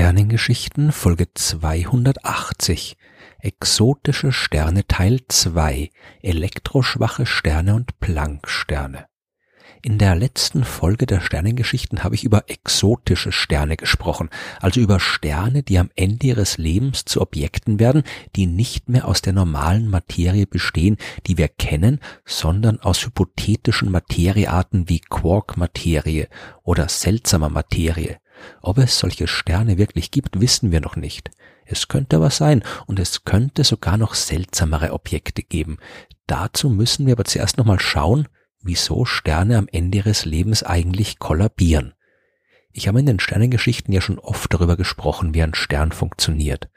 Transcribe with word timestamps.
Sternengeschichten 0.00 0.92
Folge 0.92 1.26
280 1.34 2.96
Exotische 3.38 4.32
Sterne 4.32 4.86
Teil 4.86 5.20
2 5.28 5.90
Elektroschwache 6.22 7.26
Sterne 7.26 7.74
und 7.74 8.00
Plancksterne. 8.00 9.04
In 9.82 9.98
der 9.98 10.14
letzten 10.14 10.64
Folge 10.64 11.04
der 11.04 11.20
Sternengeschichten 11.20 12.02
habe 12.02 12.14
ich 12.14 12.24
über 12.24 12.44
exotische 12.48 13.30
Sterne 13.30 13.76
gesprochen, 13.76 14.30
also 14.62 14.80
über 14.80 15.00
Sterne, 15.00 15.62
die 15.62 15.78
am 15.78 15.90
Ende 15.96 16.28
ihres 16.28 16.56
Lebens 16.56 17.04
zu 17.04 17.20
Objekten 17.20 17.78
werden, 17.78 18.02
die 18.36 18.46
nicht 18.46 18.88
mehr 18.88 19.06
aus 19.06 19.20
der 19.20 19.34
normalen 19.34 19.90
Materie 19.90 20.46
bestehen, 20.46 20.96
die 21.26 21.36
wir 21.36 21.48
kennen, 21.48 22.00
sondern 22.24 22.80
aus 22.80 23.04
hypothetischen 23.04 23.90
Materiearten 23.90 24.88
wie 24.88 25.00
Quark-Materie 25.00 26.28
oder 26.62 26.88
seltsamer 26.88 27.50
Materie. 27.50 28.16
Ob 28.62 28.78
es 28.78 28.98
solche 28.98 29.26
Sterne 29.26 29.78
wirklich 29.78 30.10
gibt, 30.10 30.40
wissen 30.40 30.72
wir 30.72 30.80
noch 30.80 30.96
nicht. 30.96 31.30
Es 31.64 31.88
könnte 31.88 32.16
aber 32.16 32.30
sein 32.30 32.62
und 32.86 32.98
es 32.98 33.24
könnte 33.24 33.64
sogar 33.64 33.96
noch 33.96 34.14
seltsamere 34.14 34.92
Objekte 34.92 35.42
geben. 35.42 35.78
Dazu 36.26 36.68
müssen 36.68 37.06
wir 37.06 37.12
aber 37.12 37.24
zuerst 37.24 37.58
nochmal 37.58 37.80
schauen, 37.80 38.28
wieso 38.62 39.04
Sterne 39.04 39.56
am 39.56 39.68
Ende 39.70 39.98
ihres 39.98 40.24
Lebens 40.24 40.62
eigentlich 40.62 41.18
kollabieren. 41.18 41.94
Ich 42.72 42.88
habe 42.88 43.00
in 43.00 43.06
den 43.06 43.20
Sternengeschichten 43.20 43.92
ja 43.92 44.00
schon 44.00 44.18
oft 44.18 44.52
darüber 44.52 44.76
gesprochen, 44.76 45.34
wie 45.34 45.42
ein 45.42 45.54
Stern 45.54 45.92
funktioniert. 45.92 46.70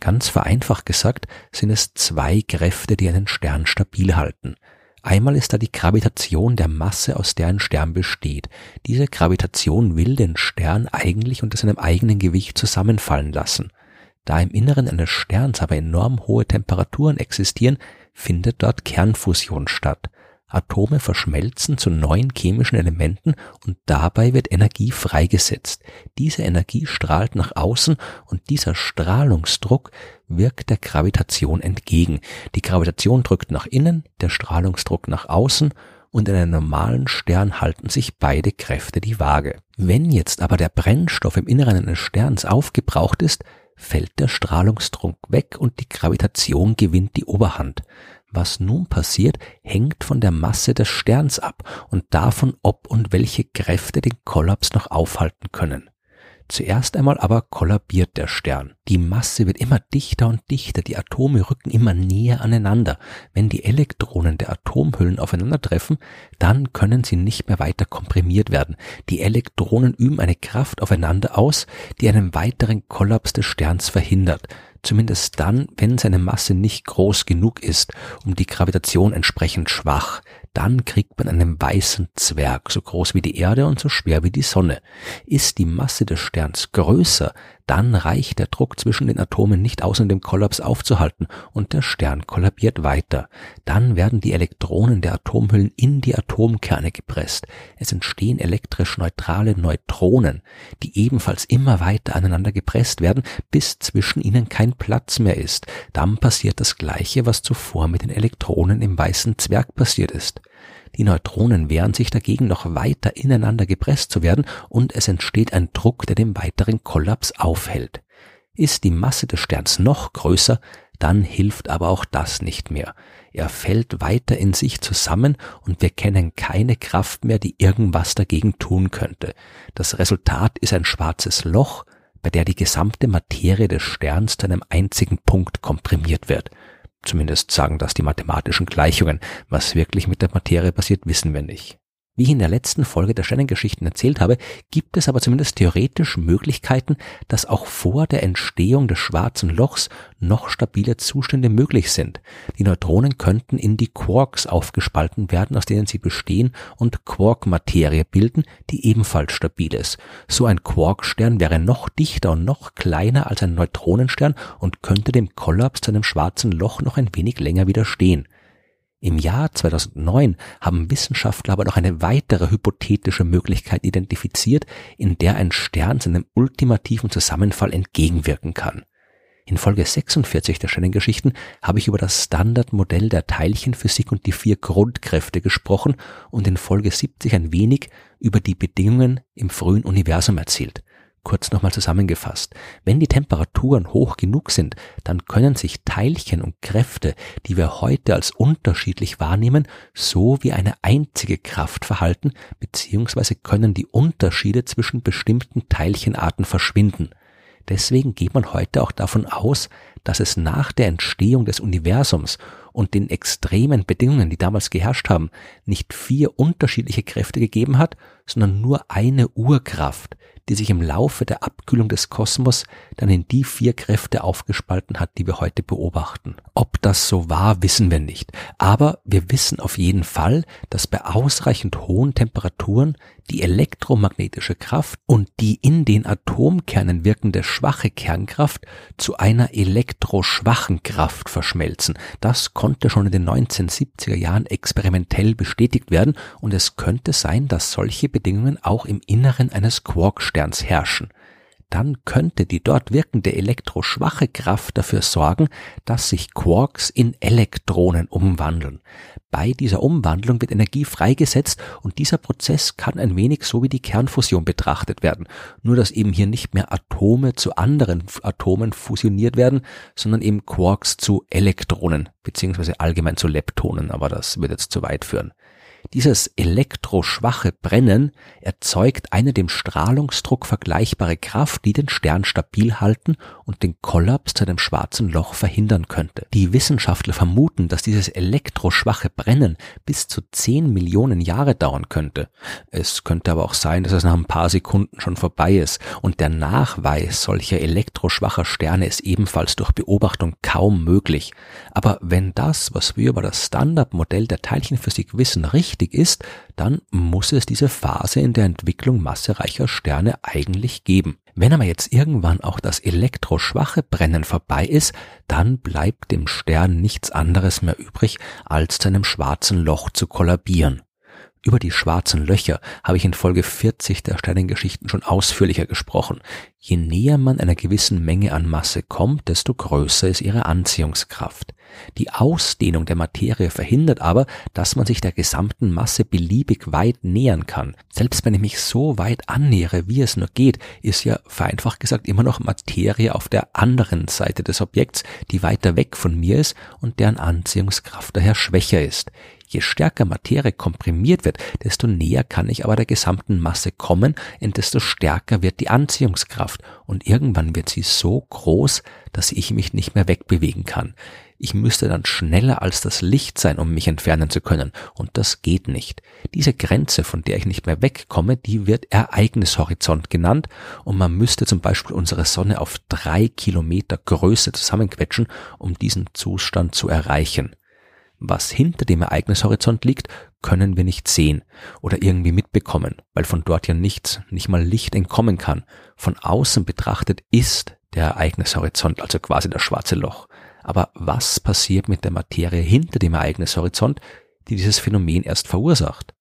Ganz 0.00 0.28
vereinfacht 0.28 0.86
gesagt 0.86 1.26
sind 1.52 1.70
es 1.70 1.94
zwei 1.94 2.42
Kräfte, 2.46 2.96
die 2.96 3.08
einen 3.08 3.26
Stern 3.26 3.66
stabil 3.66 4.14
halten. 4.14 4.56
Einmal 5.02 5.36
ist 5.36 5.52
da 5.52 5.58
die 5.58 5.70
Gravitation 5.70 6.56
der 6.56 6.68
Masse, 6.68 7.16
aus 7.16 7.34
der 7.34 7.48
ein 7.48 7.60
Stern 7.60 7.92
besteht. 7.92 8.48
Diese 8.86 9.06
Gravitation 9.06 9.96
will 9.96 10.16
den 10.16 10.36
Stern 10.36 10.88
eigentlich 10.88 11.42
unter 11.42 11.56
seinem 11.56 11.78
eigenen 11.78 12.18
Gewicht 12.18 12.58
zusammenfallen 12.58 13.32
lassen. 13.32 13.70
Da 14.24 14.40
im 14.40 14.50
Inneren 14.50 14.88
eines 14.88 15.08
Sterns 15.08 15.62
aber 15.62 15.76
enorm 15.76 16.26
hohe 16.26 16.44
Temperaturen 16.46 17.16
existieren, 17.16 17.78
findet 18.12 18.62
dort 18.62 18.84
Kernfusion 18.84 19.68
statt. 19.68 20.10
Atome 20.48 20.98
verschmelzen 20.98 21.76
zu 21.76 21.90
neuen 21.90 22.32
chemischen 22.36 22.78
Elementen 22.78 23.34
und 23.66 23.76
dabei 23.86 24.32
wird 24.32 24.50
Energie 24.50 24.90
freigesetzt. 24.90 25.82
Diese 26.16 26.42
Energie 26.42 26.86
strahlt 26.86 27.34
nach 27.34 27.54
außen 27.54 27.96
und 28.26 28.48
dieser 28.48 28.74
Strahlungsdruck 28.74 29.90
wirkt 30.26 30.70
der 30.70 30.78
Gravitation 30.78 31.60
entgegen. 31.60 32.20
Die 32.54 32.62
Gravitation 32.62 33.22
drückt 33.22 33.50
nach 33.50 33.66
innen, 33.66 34.04
der 34.20 34.30
Strahlungsdruck 34.30 35.08
nach 35.08 35.28
außen 35.28 35.74
und 36.10 36.28
in 36.28 36.34
einem 36.34 36.50
normalen 36.50 37.08
Stern 37.08 37.60
halten 37.60 37.90
sich 37.90 38.16
beide 38.18 38.52
Kräfte 38.52 39.00
die 39.00 39.20
Waage. 39.20 39.60
Wenn 39.76 40.10
jetzt 40.10 40.42
aber 40.42 40.56
der 40.56 40.70
Brennstoff 40.70 41.36
im 41.36 41.46
Inneren 41.46 41.76
eines 41.76 41.98
Sterns 41.98 42.44
aufgebraucht 42.44 43.22
ist, 43.22 43.44
fällt 43.76 44.18
der 44.18 44.28
Strahlungsdruck 44.28 45.18
weg 45.28 45.56
und 45.58 45.80
die 45.80 45.88
Gravitation 45.88 46.74
gewinnt 46.76 47.16
die 47.16 47.24
Oberhand. 47.24 47.82
Was 48.30 48.60
nun 48.60 48.86
passiert, 48.86 49.38
hängt 49.62 50.04
von 50.04 50.20
der 50.20 50.30
Masse 50.30 50.74
des 50.74 50.88
Sterns 50.88 51.38
ab 51.38 51.86
und 51.90 52.04
davon, 52.10 52.54
ob 52.62 52.86
und 52.88 53.12
welche 53.12 53.44
Kräfte 53.44 54.00
den 54.00 54.14
Kollaps 54.24 54.74
noch 54.74 54.90
aufhalten 54.90 55.50
können. 55.50 55.90
Zuerst 56.50 56.96
einmal 56.96 57.18
aber 57.18 57.42
kollabiert 57.42 58.16
der 58.16 58.26
Stern. 58.26 58.72
Die 58.88 58.96
Masse 58.96 59.46
wird 59.46 59.58
immer 59.58 59.80
dichter 59.80 60.28
und 60.28 60.40
dichter, 60.50 60.80
die 60.80 60.96
Atome 60.96 61.50
rücken 61.50 61.68
immer 61.70 61.92
näher 61.92 62.40
aneinander. 62.40 62.98
Wenn 63.34 63.50
die 63.50 63.64
Elektronen 63.64 64.38
der 64.38 64.50
Atomhüllen 64.50 65.18
aufeinandertreffen, 65.18 65.98
dann 66.38 66.72
können 66.72 67.04
sie 67.04 67.16
nicht 67.16 67.48
mehr 67.48 67.58
weiter 67.58 67.84
komprimiert 67.84 68.50
werden. 68.50 68.76
Die 69.10 69.20
Elektronen 69.20 69.92
üben 69.92 70.20
eine 70.20 70.36
Kraft 70.36 70.80
aufeinander 70.80 71.36
aus, 71.36 71.66
die 72.00 72.08
einen 72.08 72.34
weiteren 72.34 72.88
Kollaps 72.88 73.34
des 73.34 73.44
Sterns 73.44 73.90
verhindert 73.90 74.48
zumindest 74.82 75.40
dann, 75.40 75.66
wenn 75.76 75.98
seine 75.98 76.18
Masse 76.18 76.54
nicht 76.54 76.86
groß 76.86 77.26
genug 77.26 77.62
ist, 77.62 77.92
um 78.24 78.34
die 78.34 78.46
Gravitation 78.46 79.12
entsprechend 79.12 79.70
schwach, 79.70 80.20
dann 80.54 80.84
kriegt 80.84 81.18
man 81.18 81.28
einen 81.28 81.60
weißen 81.60 82.08
Zwerg, 82.14 82.70
so 82.70 82.80
groß 82.80 83.14
wie 83.14 83.22
die 83.22 83.36
Erde 83.36 83.66
und 83.66 83.78
so 83.78 83.88
schwer 83.88 84.24
wie 84.24 84.30
die 84.30 84.42
Sonne. 84.42 84.80
Ist 85.26 85.58
die 85.58 85.66
Masse 85.66 86.04
des 86.04 86.18
Sterns 86.18 86.72
größer, 86.72 87.32
dann 87.68 87.94
reicht 87.94 88.38
der 88.38 88.46
Druck 88.46 88.80
zwischen 88.80 89.06
den 89.08 89.20
Atomen 89.20 89.60
nicht 89.60 89.82
aus, 89.82 90.00
um 90.00 90.08
den 90.08 90.22
Kollaps 90.22 90.60
aufzuhalten, 90.60 91.28
und 91.52 91.74
der 91.74 91.82
Stern 91.82 92.26
kollabiert 92.26 92.82
weiter. 92.82 93.28
Dann 93.66 93.94
werden 93.94 94.20
die 94.20 94.32
Elektronen 94.32 95.02
der 95.02 95.14
Atomhüllen 95.14 95.72
in 95.76 96.00
die 96.00 96.16
Atomkerne 96.16 96.90
gepresst. 96.90 97.46
Es 97.76 97.92
entstehen 97.92 98.38
elektrisch 98.38 98.96
neutrale 98.96 99.52
Neutronen, 99.52 100.42
die 100.82 100.98
ebenfalls 100.98 101.44
immer 101.44 101.78
weiter 101.78 102.16
aneinander 102.16 102.52
gepresst 102.52 103.02
werden, 103.02 103.22
bis 103.50 103.78
zwischen 103.78 104.22
ihnen 104.22 104.48
kein 104.48 104.72
Platz 104.72 105.18
mehr 105.18 105.36
ist. 105.36 105.66
Dann 105.92 106.16
passiert 106.16 106.60
das 106.60 106.76
Gleiche, 106.76 107.26
was 107.26 107.42
zuvor 107.42 107.86
mit 107.88 108.02
den 108.02 108.10
Elektronen 108.10 108.80
im 108.80 108.96
weißen 108.96 109.36
Zwerg 109.36 109.74
passiert 109.74 110.10
ist. 110.10 110.40
Die 110.96 111.04
Neutronen 111.04 111.70
wehren 111.70 111.94
sich 111.94 112.10
dagegen 112.10 112.46
noch 112.46 112.74
weiter 112.74 113.16
ineinander 113.16 113.66
gepresst 113.66 114.10
zu 114.10 114.22
werden 114.22 114.46
und 114.68 114.94
es 114.94 115.08
entsteht 115.08 115.52
ein 115.52 115.70
Druck, 115.72 116.06
der 116.06 116.16
den 116.16 116.36
weiteren 116.36 116.82
Kollaps 116.82 117.32
aufhält. 117.32 118.02
Ist 118.54 118.84
die 118.84 118.90
Masse 118.90 119.26
des 119.26 119.40
Sterns 119.40 119.78
noch 119.78 120.12
größer, 120.12 120.60
dann 120.98 121.22
hilft 121.22 121.68
aber 121.68 121.88
auch 121.88 122.04
das 122.04 122.42
nicht 122.42 122.70
mehr. 122.70 122.94
Er 123.32 123.48
fällt 123.48 124.00
weiter 124.00 124.36
in 124.36 124.52
sich 124.52 124.80
zusammen 124.80 125.36
und 125.64 125.80
wir 125.80 125.90
kennen 125.90 126.34
keine 126.34 126.74
Kraft 126.74 127.24
mehr, 127.24 127.38
die 127.38 127.54
irgendwas 127.58 128.14
dagegen 128.16 128.58
tun 128.58 128.90
könnte. 128.90 129.34
Das 129.74 129.98
Resultat 129.98 130.58
ist 130.58 130.72
ein 130.72 130.84
schwarzes 130.84 131.44
Loch, 131.44 131.84
bei 132.20 132.30
der 132.30 132.44
die 132.44 132.56
gesamte 132.56 133.06
Materie 133.06 133.68
des 133.68 133.82
Sterns 133.82 134.38
zu 134.38 134.46
einem 134.46 134.62
einzigen 134.68 135.18
Punkt 135.18 135.62
komprimiert 135.62 136.28
wird. 136.28 136.50
Zumindest 137.02 137.50
sagen 137.50 137.78
das 137.78 137.94
die 137.94 138.02
mathematischen 138.02 138.66
Gleichungen. 138.66 139.20
Was 139.48 139.74
wirklich 139.74 140.08
mit 140.08 140.22
der 140.22 140.30
Materie 140.32 140.72
passiert, 140.72 141.06
wissen 141.06 141.32
wir 141.34 141.42
nicht. 141.42 141.78
Wie 142.18 142.24
ich 142.24 142.30
in 142.30 142.40
der 142.40 142.48
letzten 142.48 142.84
Folge 142.84 143.14
der 143.14 143.22
Sternengeschichten 143.22 143.86
erzählt 143.86 144.20
habe, 144.20 144.38
gibt 144.72 144.96
es 144.96 145.08
aber 145.08 145.20
zumindest 145.20 145.54
theoretisch 145.54 146.16
Möglichkeiten, 146.16 146.96
dass 147.28 147.46
auch 147.46 147.66
vor 147.66 148.08
der 148.08 148.24
Entstehung 148.24 148.88
des 148.88 148.98
schwarzen 148.98 149.50
Lochs 149.50 149.88
noch 150.18 150.48
stabile 150.48 150.96
Zustände 150.96 151.48
möglich 151.48 151.92
sind. 151.92 152.20
Die 152.58 152.64
Neutronen 152.64 153.18
könnten 153.18 153.56
in 153.56 153.76
die 153.76 153.86
Quarks 153.86 154.48
aufgespalten 154.48 155.30
werden, 155.30 155.56
aus 155.56 155.64
denen 155.64 155.86
sie 155.86 155.98
bestehen 155.98 156.56
und 156.76 157.04
Quark-Materie 157.04 158.04
bilden, 158.04 158.42
die 158.70 158.84
ebenfalls 158.86 159.32
stabil 159.32 159.72
ist. 159.72 159.98
So 160.26 160.46
ein 160.46 160.64
Quarkstern 160.64 161.38
wäre 161.38 161.60
noch 161.60 161.88
dichter 161.88 162.32
und 162.32 162.44
noch 162.44 162.74
kleiner 162.74 163.28
als 163.28 163.44
ein 163.44 163.54
Neutronenstern 163.54 164.34
und 164.58 164.82
könnte 164.82 165.12
dem 165.12 165.36
Kollaps 165.36 165.82
zu 165.82 165.92
einem 165.92 166.02
schwarzen 166.02 166.50
Loch 166.50 166.82
noch 166.82 166.96
ein 166.96 167.10
wenig 167.14 167.38
länger 167.38 167.68
widerstehen. 167.68 168.26
Im 169.00 169.18
Jahr 169.18 169.52
2009 169.52 170.36
haben 170.60 170.90
Wissenschaftler 170.90 171.52
aber 171.52 171.64
noch 171.64 171.76
eine 171.76 172.02
weitere 172.02 172.50
hypothetische 172.50 173.22
Möglichkeit 173.22 173.84
identifiziert, 173.84 174.66
in 174.96 175.16
der 175.18 175.36
ein 175.36 175.52
Stern 175.52 176.00
seinem 176.00 176.26
ultimativen 176.34 177.08
Zusammenfall 177.08 177.72
entgegenwirken 177.72 178.54
kann. 178.54 178.84
In 179.46 179.56
Folge 179.56 179.84
46 179.84 180.58
der 180.58 180.68
Sternengeschichten 180.68 181.32
habe 181.62 181.78
ich 181.78 181.86
über 181.86 181.96
das 181.96 182.24
Standardmodell 182.24 183.08
der 183.08 183.26
Teilchenphysik 183.26 184.12
und 184.12 184.26
die 184.26 184.32
vier 184.32 184.56
Grundkräfte 184.56 185.40
gesprochen 185.40 185.94
und 186.30 186.46
in 186.46 186.56
Folge 186.56 186.90
70 186.90 187.34
ein 187.34 187.52
wenig 187.52 187.88
über 188.18 188.40
die 188.40 188.56
Bedingungen 188.56 189.20
im 189.34 189.48
frühen 189.48 189.84
Universum 189.84 190.36
erzählt. 190.38 190.82
Kurz 191.24 191.50
nochmal 191.50 191.72
zusammengefasst. 191.72 192.54
Wenn 192.84 193.00
die 193.00 193.06
Temperaturen 193.06 193.92
hoch 193.92 194.16
genug 194.16 194.50
sind, 194.50 194.76
dann 195.04 195.24
können 195.26 195.56
sich 195.56 195.82
Teilchen 195.84 196.40
und 196.40 196.60
Kräfte, 196.62 197.14
die 197.46 197.56
wir 197.56 197.80
heute 197.80 198.14
als 198.14 198.30
unterschiedlich 198.30 199.20
wahrnehmen, 199.20 199.66
so 199.94 200.38
wie 200.42 200.52
eine 200.52 200.74
einzige 200.82 201.36
Kraft 201.38 201.84
verhalten, 201.84 202.32
beziehungsweise 202.60 203.34
können 203.34 203.74
die 203.74 203.86
Unterschiede 203.86 204.64
zwischen 204.64 205.02
bestimmten 205.02 205.68
Teilchenarten 205.68 206.44
verschwinden. 206.44 207.10
Deswegen 207.68 208.14
geht 208.14 208.32
man 208.32 208.52
heute 208.54 208.82
auch 208.82 208.92
davon 208.92 209.26
aus, 209.26 209.68
dass 210.04 210.20
es 210.20 210.36
nach 210.38 210.72
der 210.72 210.86
Entstehung 210.86 211.44
des 211.44 211.60
Universums 211.60 212.38
und 212.78 212.94
den 212.94 213.10
extremen 213.10 213.84
Bedingungen, 213.84 214.30
die 214.30 214.36
damals 214.36 214.70
geherrscht 214.70 215.08
haben, 215.08 215.30
nicht 215.66 215.92
vier 215.92 216.38
unterschiedliche 216.38 217.02
Kräfte 217.02 217.40
gegeben 217.40 217.76
hat, 217.76 217.96
sondern 218.24 218.60
nur 218.60 218.84
eine 218.88 219.26
Urkraft, 219.30 220.16
die 220.48 220.54
sich 220.54 220.70
im 220.70 220.80
Laufe 220.80 221.24
der 221.24 221.42
Abkühlung 221.42 221.88
des 221.88 222.08
Kosmos 222.08 222.64
dann 222.96 223.08
in 223.08 223.26
die 223.28 223.44
vier 223.44 223.74
Kräfte 223.74 224.24
aufgespalten 224.24 224.98
hat, 224.98 225.10
die 225.18 225.26
wir 225.26 225.40
heute 225.40 225.62
beobachten. 225.62 226.36
Ob 226.54 226.80
das 226.80 227.08
so 227.08 227.28
war, 227.28 227.62
wissen 227.62 227.90
wir 227.90 228.00
nicht. 228.00 228.32
Aber 228.56 229.00
wir 229.04 229.30
wissen 229.30 229.60
auf 229.60 229.76
jeden 229.76 230.04
Fall, 230.04 230.44
dass 230.70 230.86
bei 230.86 231.04
ausreichend 231.04 231.80
hohen 231.86 232.14
Temperaturen 232.14 232.96
die 233.30 233.42
elektromagnetische 233.42 234.54
Kraft 234.54 235.00
und 235.04 235.30
die 235.38 235.56
in 235.56 235.84
den 235.84 236.06
Atomkernen 236.06 237.04
wirkende 237.04 237.42
schwache 237.42 237.90
Kernkraft 237.90 238.66
zu 238.96 239.18
einer 239.18 239.52
elektroschwachen 239.52 240.82
Kraft 240.82 241.28
verschmelzen. 241.28 241.98
Das 242.20 242.54
schon 242.86 243.06
in 243.06 243.12
den 243.12 243.28
1970er 243.28 244.14
Jahren 244.14 244.46
experimentell 244.46 245.34
bestätigt 245.34 245.90
werden 245.90 246.14
und 246.40 246.54
es 246.54 246.76
könnte 246.76 247.12
sein, 247.12 247.48
dass 247.48 247.72
solche 247.72 248.08
Bedingungen 248.08 248.58
auch 248.62 248.86
im 248.86 249.00
Inneren 249.06 249.50
eines 249.50 249.84
Quarksterns 249.84 250.64
herrschen. 250.64 251.08
Dann 251.70 251.98
könnte 252.04 252.46
die 252.46 252.62
dort 252.62 252.92
wirkende 252.92 253.34
elektroschwache 253.34 254.28
Kraft 254.28 254.78
dafür 254.78 255.02
sorgen, 255.02 255.48
dass 255.84 256.08
sich 256.08 256.32
Quarks 256.32 256.90
in 256.90 257.14
Elektronen 257.20 258.06
umwandeln. 258.08 258.80
Bei 259.30 259.52
dieser 259.52 259.82
Umwandlung 259.82 260.40
wird 260.40 260.52
Energie 260.52 260.86
freigesetzt 260.86 261.60
und 261.82 261.98
dieser 261.98 262.16
Prozess 262.16 262.78
kann 262.78 262.98
ein 262.98 263.16
wenig 263.16 263.44
so 263.44 263.62
wie 263.62 263.68
die 263.68 263.82
Kernfusion 263.82 264.44
betrachtet 264.44 265.02
werden, 265.02 265.28
nur 265.62 265.76
dass 265.76 265.90
eben 265.90 266.12
hier 266.12 266.26
nicht 266.26 266.54
mehr 266.54 266.72
Atome 266.72 267.34
zu 267.34 267.54
anderen 267.56 268.04
Atomen 268.22 268.72
fusioniert 268.72 269.36
werden, 269.36 269.60
sondern 269.94 270.22
eben 270.22 270.46
Quarks 270.46 270.96
zu 270.96 271.24
Elektronen, 271.28 272.08
beziehungsweise 272.22 272.80
allgemein 272.80 273.18
zu 273.18 273.28
Leptonen, 273.28 273.90
aber 273.90 274.08
das 274.08 274.40
wird 274.40 274.50
jetzt 274.50 274.72
zu 274.72 274.80
weit 274.80 275.04
führen. 275.04 275.32
Dieses 275.94 276.26
elektroschwache 276.36 277.52
Brennen 277.52 278.12
erzeugt 278.42 279.12
eine 279.12 279.32
dem 279.32 279.48
Strahlungsdruck 279.48 280.44
vergleichbare 280.44 281.16
Kraft, 281.16 281.64
die 281.64 281.72
den 281.72 281.88
Stern 281.88 282.24
stabil 282.24 282.74
halten 282.74 283.16
und 283.44 283.62
den 283.62 283.76
Kollaps 283.80 284.34
zu 284.34 284.44
einem 284.44 284.58
schwarzen 284.58 285.08
Loch 285.08 285.32
verhindern 285.32 285.88
könnte. 285.88 286.26
Die 286.34 286.52
Wissenschaftler 286.52 287.14
vermuten, 287.14 287.68
dass 287.68 287.80
dieses 287.80 288.08
elektroschwache 288.08 289.08
Brennen 289.08 289.56
bis 289.86 290.08
zu 290.08 290.20
10 290.30 290.70
Millionen 290.72 291.22
Jahre 291.22 291.54
dauern 291.54 291.88
könnte. 291.88 292.28
Es 292.70 293.04
könnte 293.04 293.32
aber 293.32 293.44
auch 293.44 293.54
sein, 293.54 293.82
dass 293.82 293.92
es 293.92 294.04
nach 294.04 294.12
ein 294.12 294.26
paar 294.26 294.50
Sekunden 294.50 295.00
schon 295.00 295.16
vorbei 295.16 295.56
ist 295.56 295.80
und 296.02 296.20
der 296.20 296.28
Nachweis 296.28 297.22
solcher 297.22 297.60
elektroschwacher 297.60 298.44
Sterne 298.44 298.86
ist 298.86 299.00
ebenfalls 299.00 299.56
durch 299.56 299.72
Beobachtung 299.72 300.36
kaum 300.42 300.84
möglich. 300.84 301.32
Aber 301.70 301.98
wenn 302.02 302.34
das, 302.34 302.74
was 302.74 302.96
wir 302.98 303.08
über 303.08 303.22
das 303.22 303.46
Standardmodell 303.46 304.26
der 304.26 304.42
Teilchenphysik 304.42 305.16
wissen, 305.16 305.46
richtig 305.46 305.77
wichtig 305.78 305.94
ist, 305.94 306.24
dann 306.56 306.80
muss 306.90 307.32
es 307.32 307.46
diese 307.46 307.68
Phase 307.68 308.20
in 308.20 308.32
der 308.32 308.44
Entwicklung 308.44 309.00
massereicher 309.00 309.68
Sterne 309.68 310.18
eigentlich 310.22 310.84
geben. 310.84 311.18
Wenn 311.36 311.52
aber 311.52 311.64
jetzt 311.64 311.92
irgendwann 311.92 312.40
auch 312.40 312.58
das 312.58 312.80
elektroschwache 312.80 313.84
Brennen 313.84 314.24
vorbei 314.24 314.66
ist, 314.66 314.92
dann 315.28 315.58
bleibt 315.58 316.10
dem 316.10 316.26
Stern 316.26 316.80
nichts 316.80 317.12
anderes 317.12 317.62
mehr 317.62 317.78
übrig, 317.78 318.18
als 318.44 318.78
zu 318.78 318.88
einem 318.88 319.04
schwarzen 319.04 319.58
Loch 319.58 319.90
zu 319.90 320.08
kollabieren. 320.08 320.82
Über 321.48 321.58
die 321.58 321.70
schwarzen 321.70 322.26
Löcher 322.26 322.60
habe 322.84 322.98
ich 322.98 323.06
in 323.06 323.14
Folge 323.14 323.42
40 323.42 324.02
der 324.02 324.18
Sternengeschichten 324.18 324.90
schon 324.90 325.02
ausführlicher 325.02 325.64
gesprochen. 325.64 326.20
Je 326.58 326.76
näher 326.76 327.16
man 327.16 327.40
einer 327.40 327.54
gewissen 327.54 328.04
Menge 328.04 328.34
an 328.34 328.46
Masse 328.46 328.82
kommt, 328.82 329.28
desto 329.28 329.54
größer 329.54 330.08
ist 330.08 330.20
ihre 330.20 330.44
Anziehungskraft. 330.44 331.54
Die 331.96 332.10
Ausdehnung 332.10 332.84
der 332.84 332.96
Materie 332.96 333.48
verhindert 333.48 334.02
aber, 334.02 334.26
dass 334.52 334.76
man 334.76 334.84
sich 334.84 335.00
der 335.00 335.12
gesamten 335.12 335.70
Masse 335.70 336.04
beliebig 336.04 336.70
weit 336.70 337.02
nähern 337.02 337.46
kann. 337.46 337.76
Selbst 337.88 338.26
wenn 338.26 338.34
ich 338.34 338.40
mich 338.40 338.60
so 338.60 338.98
weit 338.98 339.26
annähere, 339.30 339.88
wie 339.88 340.02
es 340.02 340.18
nur 340.18 340.28
geht, 340.34 340.58
ist 340.82 341.04
ja 341.04 341.18
vereinfacht 341.26 341.80
gesagt 341.80 342.08
immer 342.08 342.24
noch 342.24 342.40
Materie 342.40 343.14
auf 343.14 343.28
der 343.28 343.56
anderen 343.56 344.06
Seite 344.08 344.42
des 344.42 344.60
Objekts, 344.60 345.02
die 345.30 345.42
weiter 345.42 345.76
weg 345.76 345.96
von 345.96 346.14
mir 346.14 346.38
ist 346.38 346.54
und 346.80 346.98
deren 347.00 347.16
Anziehungskraft 347.16 348.14
daher 348.14 348.34
schwächer 348.34 348.82
ist. 348.84 349.10
Je 349.50 349.62
stärker 349.62 350.04
Materie 350.04 350.52
komprimiert 350.52 351.24
wird, 351.24 351.38
desto 351.64 351.86
näher 351.86 352.22
kann 352.22 352.50
ich 352.50 352.66
aber 352.66 352.76
der 352.76 352.84
gesamten 352.84 353.40
Masse 353.40 353.72
kommen, 353.72 354.14
und 354.40 354.58
desto 354.58 354.78
stärker 354.78 355.40
wird 355.40 355.58
die 355.60 355.70
Anziehungskraft, 355.70 356.60
und 356.84 357.06
irgendwann 357.06 357.56
wird 357.56 357.70
sie 357.70 357.80
so 357.80 358.20
groß, 358.20 358.82
dass 359.12 359.32
ich 359.32 359.50
mich 359.50 359.72
nicht 359.72 359.94
mehr 359.94 360.06
wegbewegen 360.06 360.64
kann. 360.64 360.94
Ich 361.38 361.54
müsste 361.54 361.88
dann 361.88 362.04
schneller 362.04 362.60
als 362.60 362.82
das 362.82 363.00
Licht 363.00 363.38
sein, 363.38 363.58
um 363.58 363.72
mich 363.72 363.88
entfernen 363.88 364.28
zu 364.28 364.42
können, 364.42 364.70
und 364.94 365.10
das 365.14 365.40
geht 365.40 365.66
nicht. 365.66 366.02
Diese 366.34 366.52
Grenze, 366.52 367.02
von 367.02 367.22
der 367.22 367.38
ich 367.38 367.46
nicht 367.46 367.64
mehr 367.64 367.80
wegkomme, 367.80 368.36
die 368.36 368.66
wird 368.66 368.92
Ereignishorizont 368.92 370.10
genannt, 370.10 370.48
und 370.84 370.98
man 370.98 371.14
müsste 371.14 371.46
zum 371.46 371.60
Beispiel 371.60 371.96
unsere 371.96 372.26
Sonne 372.26 372.60
auf 372.60 372.78
drei 372.90 373.28
Kilometer 373.28 373.96
Größe 373.96 374.52
zusammenquetschen, 374.52 375.28
um 375.58 375.72
diesen 375.72 376.10
Zustand 376.12 376.74
zu 376.74 376.90
erreichen. 376.90 377.56
Was 378.20 378.50
hinter 378.50 378.84
dem 378.84 379.02
Ereignishorizont 379.02 379.84
liegt, 379.84 380.08
können 380.42 380.76
wir 380.76 380.84
nicht 380.84 381.06
sehen 381.08 381.44
oder 381.80 382.02
irgendwie 382.02 382.32
mitbekommen, 382.32 382.96
weil 383.14 383.24
von 383.24 383.42
dort 383.44 383.68
ja 383.68 383.74
nichts, 383.74 384.20
nicht 384.30 384.48
mal 384.48 384.62
Licht 384.62 384.94
entkommen 384.94 385.38
kann. 385.38 385.64
Von 385.96 386.16
außen 386.18 386.64
betrachtet 386.64 387.22
ist 387.30 387.76
der 387.94 388.06
Ereignishorizont 388.06 389.00
also 389.00 389.18
quasi 389.18 389.48
das 389.48 389.62
schwarze 389.62 389.94
Loch. 389.94 390.28
Aber 390.62 390.90
was 390.94 391.40
passiert 391.40 391.88
mit 391.88 392.04
der 392.04 392.10
Materie 392.10 392.60
hinter 392.60 392.98
dem 392.98 393.14
Ereignishorizont, 393.14 394.00
die 394.48 394.56
dieses 394.56 394.78
Phänomen 394.78 395.22
erst 395.22 395.48
verursacht? 395.48 396.14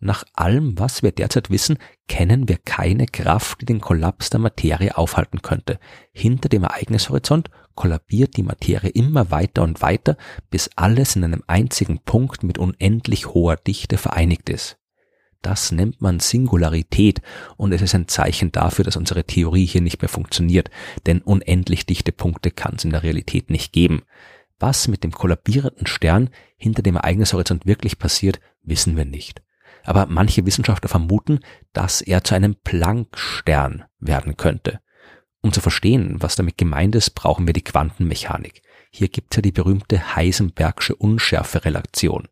Nach 0.00 0.24
allem, 0.34 0.78
was 0.78 1.02
wir 1.02 1.12
derzeit 1.12 1.50
wissen, 1.50 1.78
kennen 2.08 2.48
wir 2.48 2.58
keine 2.58 3.06
Kraft, 3.06 3.60
die 3.60 3.66
den 3.66 3.80
Kollaps 3.80 4.28
der 4.30 4.40
Materie 4.40 4.96
aufhalten 4.98 5.40
könnte. 5.40 5.78
Hinter 6.12 6.48
dem 6.48 6.64
Ereignishorizont 6.64 7.48
kollabiert 7.74 8.36
die 8.36 8.42
Materie 8.42 8.90
immer 8.90 9.30
weiter 9.30 9.62
und 9.62 9.82
weiter, 9.82 10.16
bis 10.50 10.70
alles 10.76 11.16
in 11.16 11.24
einem 11.24 11.42
einzigen 11.46 12.00
Punkt 12.00 12.42
mit 12.42 12.58
unendlich 12.58 13.28
hoher 13.28 13.56
Dichte 13.56 13.98
vereinigt 13.98 14.48
ist. 14.48 14.78
Das 15.42 15.72
nennt 15.72 16.00
man 16.00 16.20
Singularität 16.20 17.20
und 17.56 17.72
es 17.72 17.82
ist 17.82 17.94
ein 17.94 18.08
Zeichen 18.08 18.50
dafür, 18.50 18.84
dass 18.84 18.96
unsere 18.96 19.24
Theorie 19.24 19.66
hier 19.66 19.82
nicht 19.82 20.00
mehr 20.00 20.08
funktioniert, 20.08 20.70
denn 21.06 21.20
unendlich 21.20 21.84
dichte 21.84 22.12
Punkte 22.12 22.50
kann 22.50 22.76
es 22.76 22.84
in 22.84 22.90
der 22.90 23.02
Realität 23.02 23.50
nicht 23.50 23.72
geben. 23.72 24.02
Was 24.58 24.88
mit 24.88 25.04
dem 25.04 25.12
kollabierenden 25.12 25.86
Stern 25.86 26.30
hinter 26.56 26.82
dem 26.82 26.96
Ereignishorizont 26.96 27.66
wirklich 27.66 27.98
passiert, 27.98 28.40
wissen 28.62 28.96
wir 28.96 29.04
nicht 29.04 29.42
aber 29.84 30.06
manche 30.06 30.44
Wissenschaftler 30.46 30.88
vermuten, 30.88 31.40
dass 31.72 32.00
er 32.00 32.24
zu 32.24 32.34
einem 32.34 32.56
Planck-Stern 32.56 33.84
werden 34.00 34.36
könnte. 34.36 34.80
Um 35.44 35.52
zu 35.52 35.60
verstehen, 35.60 36.16
was 36.20 36.36
damit 36.36 36.56
gemeint 36.56 36.94
ist, 36.94 37.10
brauchen 37.10 37.46
wir 37.46 37.52
die 37.52 37.62
Quantenmechanik. 37.62 38.62
Hier 38.90 39.08
gibt's 39.08 39.36
ja 39.36 39.42
die 39.42 39.52
berühmte 39.52 40.16
Heisenbergsche 40.16 40.96
Unschärferelation. 40.96 42.28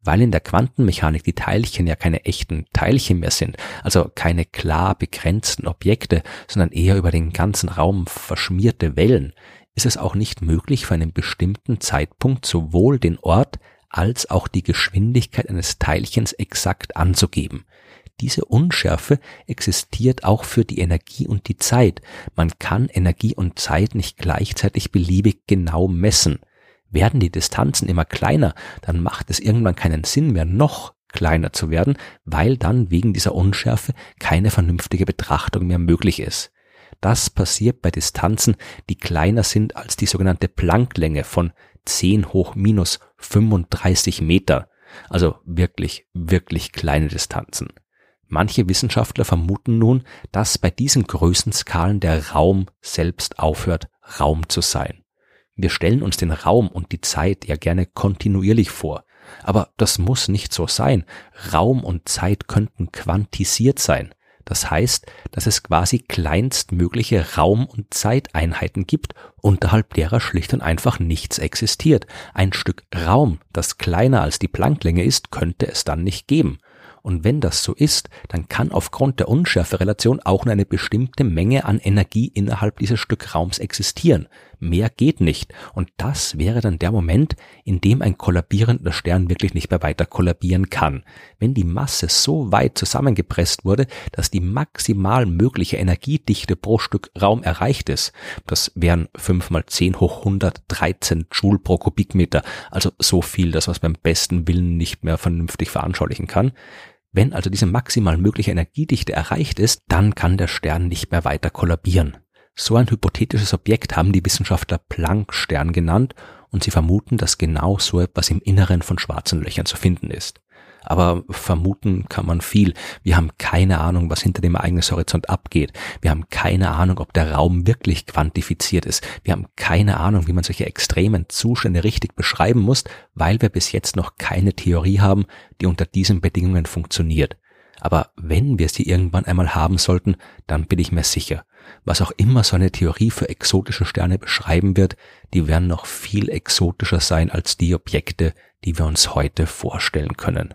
Weil 0.00 0.22
in 0.22 0.32
der 0.32 0.40
Quantenmechanik 0.40 1.22
die 1.22 1.34
Teilchen 1.34 1.86
ja 1.86 1.94
keine 1.94 2.24
echten 2.24 2.66
Teilchen 2.72 3.20
mehr 3.20 3.30
sind, 3.30 3.56
also 3.84 4.10
keine 4.12 4.44
klar 4.44 4.98
begrenzten 4.98 5.68
Objekte, 5.68 6.24
sondern 6.48 6.72
eher 6.72 6.96
über 6.96 7.12
den 7.12 7.32
ganzen 7.32 7.68
Raum 7.68 8.08
verschmierte 8.08 8.96
Wellen, 8.96 9.34
ist 9.76 9.86
es 9.86 9.96
auch 9.96 10.16
nicht 10.16 10.42
möglich, 10.42 10.84
für 10.84 10.94
einen 10.94 11.12
bestimmten 11.12 11.80
Zeitpunkt 11.80 12.44
sowohl 12.44 12.98
den 12.98 13.20
Ort 13.20 13.60
als 13.88 14.28
auch 14.28 14.48
die 14.48 14.64
Geschwindigkeit 14.64 15.48
eines 15.48 15.78
Teilchens 15.78 16.32
exakt 16.32 16.96
anzugeben. 16.96 17.66
Diese 18.20 18.44
Unschärfe 18.44 19.20
existiert 19.46 20.24
auch 20.24 20.44
für 20.44 20.64
die 20.64 20.80
Energie 20.80 21.28
und 21.28 21.48
die 21.48 21.56
Zeit. 21.56 22.02
Man 22.34 22.50
kann 22.58 22.88
Energie 22.88 23.34
und 23.34 23.58
Zeit 23.58 23.94
nicht 23.94 24.18
gleichzeitig 24.18 24.90
beliebig 24.90 25.46
genau 25.46 25.86
messen. 25.86 26.40
Werden 26.90 27.20
die 27.20 27.30
Distanzen 27.30 27.88
immer 27.88 28.04
kleiner, 28.04 28.54
dann 28.82 29.02
macht 29.02 29.30
es 29.30 29.38
irgendwann 29.38 29.76
keinen 29.76 30.04
Sinn 30.04 30.32
mehr, 30.32 30.44
noch 30.44 30.94
kleiner 31.08 31.52
zu 31.52 31.70
werden, 31.70 31.96
weil 32.24 32.56
dann 32.56 32.90
wegen 32.90 33.12
dieser 33.12 33.34
Unschärfe 33.34 33.92
keine 34.18 34.50
vernünftige 34.50 35.06
Betrachtung 35.06 35.66
mehr 35.66 35.78
möglich 35.78 36.20
ist. 36.20 36.50
Das 37.00 37.30
passiert 37.30 37.82
bei 37.82 37.90
Distanzen, 37.90 38.56
die 38.88 38.96
kleiner 38.96 39.44
sind 39.44 39.76
als 39.76 39.96
die 39.96 40.06
sogenannte 40.06 40.48
Plancklänge 40.48 41.24
von 41.24 41.52
10 41.84 42.32
hoch 42.32 42.54
minus 42.54 42.98
35 43.18 44.20
Meter. 44.22 44.68
Also 45.08 45.36
wirklich, 45.44 46.06
wirklich 46.12 46.72
kleine 46.72 47.08
Distanzen. 47.08 47.68
Manche 48.28 48.68
Wissenschaftler 48.68 49.24
vermuten 49.24 49.78
nun, 49.78 50.04
dass 50.32 50.58
bei 50.58 50.70
diesen 50.70 51.04
Größenskalen 51.04 52.00
der 52.00 52.30
Raum 52.30 52.66
selbst 52.82 53.38
aufhört, 53.38 53.88
Raum 54.20 54.48
zu 54.48 54.60
sein. 54.60 55.02
Wir 55.56 55.70
stellen 55.70 56.02
uns 56.02 56.16
den 56.18 56.30
Raum 56.30 56.68
und 56.68 56.92
die 56.92 57.00
Zeit 57.00 57.46
ja 57.46 57.56
gerne 57.56 57.86
kontinuierlich 57.86 58.70
vor. 58.70 59.04
Aber 59.42 59.70
das 59.76 59.98
muss 59.98 60.28
nicht 60.28 60.52
so 60.52 60.66
sein. 60.66 61.04
Raum 61.52 61.84
und 61.84 62.08
Zeit 62.08 62.48
könnten 62.48 62.92
quantisiert 62.92 63.78
sein. 63.78 64.14
Das 64.44 64.70
heißt, 64.70 65.04
dass 65.30 65.46
es 65.46 65.62
quasi 65.62 65.98
kleinstmögliche 65.98 67.36
Raum- 67.36 67.66
und 67.66 67.92
Zeiteinheiten 67.92 68.86
gibt, 68.86 69.14
unterhalb 69.42 69.92
derer 69.92 70.20
schlicht 70.20 70.54
und 70.54 70.62
einfach 70.62 70.98
nichts 70.98 71.38
existiert. 71.38 72.06
Ein 72.32 72.54
Stück 72.54 72.84
Raum, 72.94 73.40
das 73.52 73.76
kleiner 73.76 74.22
als 74.22 74.38
die 74.38 74.48
Plancklänge 74.48 75.04
ist, 75.04 75.30
könnte 75.30 75.68
es 75.68 75.84
dann 75.84 76.02
nicht 76.02 76.28
geben. 76.28 76.60
Und 77.08 77.24
wenn 77.24 77.40
das 77.40 77.62
so 77.62 77.72
ist, 77.72 78.10
dann 78.28 78.48
kann 78.48 78.70
aufgrund 78.70 79.18
der 79.18 79.30
Unschärferelation 79.30 80.20
auch 80.20 80.44
nur 80.44 80.52
eine 80.52 80.66
bestimmte 80.66 81.24
Menge 81.24 81.64
an 81.64 81.78
Energie 81.78 82.26
innerhalb 82.26 82.80
dieses 82.80 83.00
Stück 83.00 83.34
Raums 83.34 83.58
existieren. 83.58 84.28
Mehr 84.60 84.90
geht 84.90 85.22
nicht. 85.22 85.54
Und 85.72 85.88
das 85.96 86.36
wäre 86.36 86.60
dann 86.60 86.78
der 86.78 86.92
Moment, 86.92 87.34
in 87.64 87.80
dem 87.80 88.02
ein 88.02 88.18
kollabierender 88.18 88.92
Stern 88.92 89.30
wirklich 89.30 89.54
nicht 89.54 89.70
mehr 89.70 89.80
weiter 89.82 90.04
kollabieren 90.04 90.68
kann. 90.68 91.02
Wenn 91.38 91.54
die 91.54 91.64
Masse 91.64 92.08
so 92.10 92.52
weit 92.52 92.76
zusammengepresst 92.76 93.64
wurde, 93.64 93.86
dass 94.12 94.30
die 94.30 94.40
maximal 94.40 95.24
mögliche 95.24 95.78
Energiedichte 95.78 96.56
pro 96.56 96.76
Stück 96.76 97.10
Raum 97.18 97.42
erreicht 97.42 97.88
ist, 97.88 98.12
das 98.46 98.70
wären 98.74 99.08
5 99.16 99.48
mal 99.48 99.64
10 99.64 99.98
hoch 99.98 100.18
113 100.18 101.24
Joule 101.32 101.58
pro 101.58 101.78
Kubikmeter, 101.78 102.42
also 102.70 102.90
so 102.98 103.22
viel, 103.22 103.50
dass 103.50 103.66
man 103.66 103.72
es 103.72 103.80
beim 103.80 103.96
besten 104.02 104.46
Willen 104.46 104.76
nicht 104.76 105.04
mehr 105.04 105.16
vernünftig 105.16 105.70
veranschaulichen 105.70 106.26
kann, 106.26 106.52
Wenn 107.12 107.32
also 107.32 107.50
diese 107.50 107.66
maximal 107.66 108.18
mögliche 108.18 108.50
Energiedichte 108.50 109.12
erreicht 109.12 109.58
ist, 109.58 109.82
dann 109.88 110.14
kann 110.14 110.36
der 110.36 110.48
Stern 110.48 110.88
nicht 110.88 111.10
mehr 111.10 111.24
weiter 111.24 111.50
kollabieren. 111.50 112.16
So 112.54 112.76
ein 112.76 112.90
hypothetisches 112.90 113.54
Objekt 113.54 113.96
haben 113.96 114.12
die 114.12 114.24
Wissenschaftler 114.24 114.78
Planck-Stern 114.78 115.72
genannt 115.72 116.14
und 116.50 116.64
sie 116.64 116.70
vermuten, 116.70 117.16
dass 117.16 117.38
genau 117.38 117.78
so 117.78 118.00
etwas 118.00 118.30
im 118.30 118.40
Inneren 118.40 118.82
von 118.82 118.98
schwarzen 118.98 119.42
Löchern 119.42 119.66
zu 119.66 119.76
finden 119.76 120.10
ist. 120.10 120.40
Aber 120.90 121.22
vermuten 121.28 122.06
kann 122.08 122.24
man 122.24 122.40
viel. 122.40 122.72
Wir 123.02 123.18
haben 123.18 123.32
keine 123.36 123.78
Ahnung, 123.78 124.08
was 124.08 124.22
hinter 124.22 124.40
dem 124.40 124.54
Ereignishorizont 124.54 125.28
abgeht. 125.28 125.74
Wir 126.00 126.10
haben 126.10 126.30
keine 126.30 126.70
Ahnung, 126.70 126.96
ob 126.98 127.12
der 127.12 127.32
Raum 127.32 127.66
wirklich 127.66 128.06
quantifiziert 128.06 128.86
ist. 128.86 129.06
Wir 129.22 129.32
haben 129.32 129.48
keine 129.54 130.00
Ahnung, 130.00 130.26
wie 130.28 130.32
man 130.32 130.44
solche 130.44 130.64
extremen 130.64 131.26
Zustände 131.28 131.84
richtig 131.84 132.16
beschreiben 132.16 132.60
muss, 132.60 132.84
weil 133.14 133.42
wir 133.42 133.50
bis 133.50 133.70
jetzt 133.70 133.96
noch 133.96 134.16
keine 134.16 134.54
Theorie 134.54 134.98
haben, 134.98 135.26
die 135.60 135.66
unter 135.66 135.84
diesen 135.84 136.22
Bedingungen 136.22 136.64
funktioniert. 136.64 137.36
Aber 137.80 138.10
wenn 138.16 138.58
wir 138.58 138.70
sie 138.70 138.84
irgendwann 138.84 139.26
einmal 139.26 139.54
haben 139.54 139.76
sollten, 139.76 140.16
dann 140.46 140.64
bin 140.64 140.78
ich 140.78 140.90
mir 140.90 141.04
sicher, 141.04 141.44
was 141.84 142.00
auch 142.00 142.12
immer 142.12 142.44
so 142.44 142.56
eine 142.56 142.72
Theorie 142.72 143.10
für 143.10 143.28
exotische 143.28 143.84
Sterne 143.84 144.18
beschreiben 144.18 144.78
wird, 144.78 144.96
die 145.34 145.48
werden 145.48 145.68
noch 145.68 145.84
viel 145.84 146.30
exotischer 146.30 147.00
sein 147.00 147.30
als 147.30 147.58
die 147.58 147.74
Objekte, 147.74 148.32
die 148.64 148.78
wir 148.78 148.86
uns 148.86 149.14
heute 149.14 149.46
vorstellen 149.46 150.16
können. 150.16 150.54